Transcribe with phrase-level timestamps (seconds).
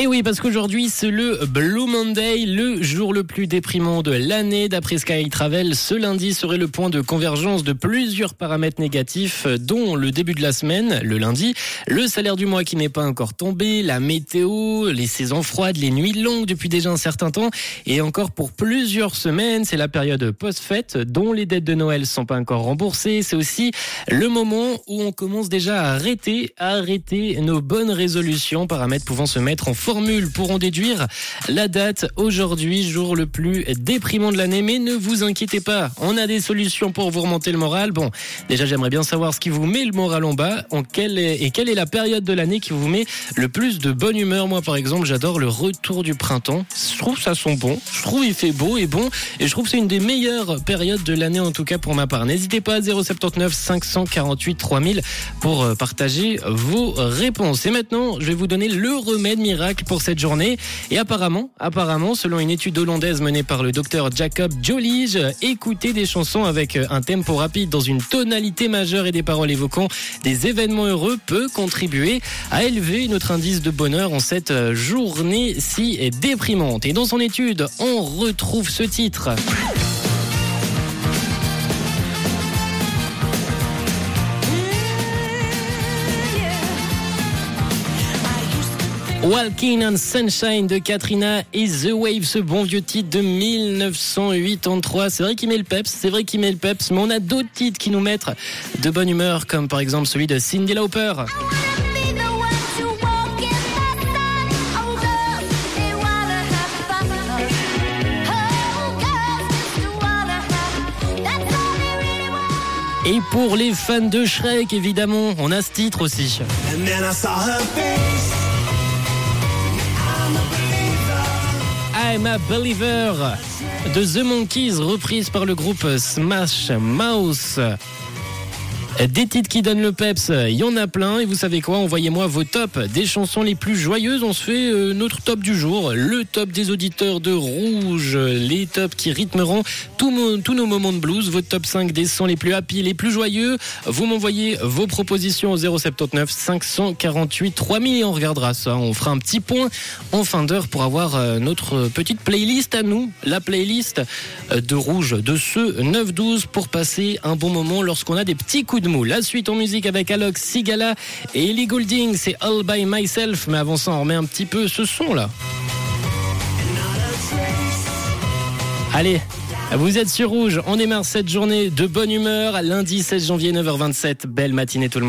[0.00, 4.68] Et oui, parce qu'aujourd'hui, c'est le Blue Monday, le jour le plus déprimant de l'année.
[4.68, 9.96] D'après Sky Travel, ce lundi serait le point de convergence de plusieurs paramètres négatifs, dont
[9.96, 11.54] le début de la semaine, le lundi,
[11.88, 15.90] le salaire du mois qui n'est pas encore tombé, la météo, les saisons froides, les
[15.90, 17.50] nuits longues depuis déjà un certain temps,
[17.84, 22.24] et encore pour plusieurs semaines, c'est la période post-fête, dont les dettes de Noël sont
[22.24, 23.22] pas encore remboursées.
[23.22, 23.72] C'est aussi
[24.06, 29.26] le moment où on commence déjà à arrêter, à arrêter nos bonnes résolutions, paramètres pouvant
[29.26, 31.06] se mettre en formules pourront déduire
[31.48, 34.60] la date aujourd'hui, jour le plus déprimant de l'année.
[34.60, 37.92] Mais ne vous inquiétez pas, on a des solutions pour vous remonter le moral.
[37.92, 38.10] Bon,
[38.50, 41.50] déjà j'aimerais bien savoir ce qui vous met le moral en bas en quelle et
[41.52, 44.46] quelle est la période de l'année qui vous met le plus de bonne humeur.
[44.46, 46.66] Moi par exemple, j'adore le retour du printemps.
[46.92, 47.80] Je trouve ça sent bon.
[47.90, 49.08] Je trouve il fait beau et bon.
[49.40, 51.94] Et je trouve que c'est une des meilleures périodes de l'année en tout cas pour
[51.94, 52.26] ma part.
[52.26, 55.00] N'hésitez pas à 079 548 3000
[55.40, 57.64] pour euh, partager vos réponses.
[57.64, 60.58] Et maintenant, je vais vous donner le remède miracle pour cette journée.
[60.90, 66.06] Et apparemment, apparemment, selon une étude hollandaise menée par le docteur Jacob Jolige, écouter des
[66.06, 69.88] chansons avec un tempo rapide dans une tonalité majeure et des paroles évoquant
[70.24, 72.20] des événements heureux peut contribuer
[72.50, 76.86] à élever notre indice de bonheur en cette journée si déprimante.
[76.86, 79.30] Et dans son étude, on retrouve ce titre.
[89.22, 95.10] Walking on Sunshine de Katrina et The Wave, ce bon vieux titre de 1983.
[95.10, 97.18] C'est vrai qu'il met le peps, c'est vrai qu'il met le peps, mais on a
[97.18, 98.26] d'autres titres qui nous mettent
[98.80, 101.14] de bonne humeur, comme par exemple celui de Cindy Lauper.
[113.04, 116.40] Et pour les fans de Shrek, évidemment, on a ce titre aussi.
[122.18, 123.12] Believer
[123.94, 127.60] de The Monkeys, reprise par le groupe Smash Mouth.
[129.06, 131.20] Des titres qui donnent le peps, il y en a plein.
[131.20, 131.78] Et vous savez quoi?
[131.78, 134.24] Envoyez-moi vos tops des chansons les plus joyeuses.
[134.24, 135.92] On se fait euh, notre top du jour.
[135.94, 138.16] Le top des auditeurs de Rouge.
[138.16, 139.62] Les tops qui rythmeront
[139.98, 141.30] tous nos moments de blues.
[141.30, 143.56] Votre top 5 des sons les plus happy, les plus joyeux.
[143.86, 148.74] Vous m'envoyez vos propositions au 079 548 3000 et on regardera ça.
[148.74, 149.68] On fera un petit point
[150.10, 153.12] en fin d'heure pour avoir euh, notre petite playlist à nous.
[153.22, 154.02] La playlist
[154.50, 158.64] euh, de Rouge de ce 9-12 pour passer un bon moment lorsqu'on a des petits
[158.64, 160.94] coups de la suite en musique avec Alok Sigala
[161.34, 163.46] et Ellie Goulding, c'est All By Myself.
[163.48, 165.28] Mais avant ça, on remet un petit peu ce son là.
[168.94, 169.20] Allez,
[169.76, 172.62] vous êtes sur Rouge, on démarre cette journée de bonne humeur.
[172.62, 175.06] Lundi 16 janvier 9h27, belle matinée tout le monde.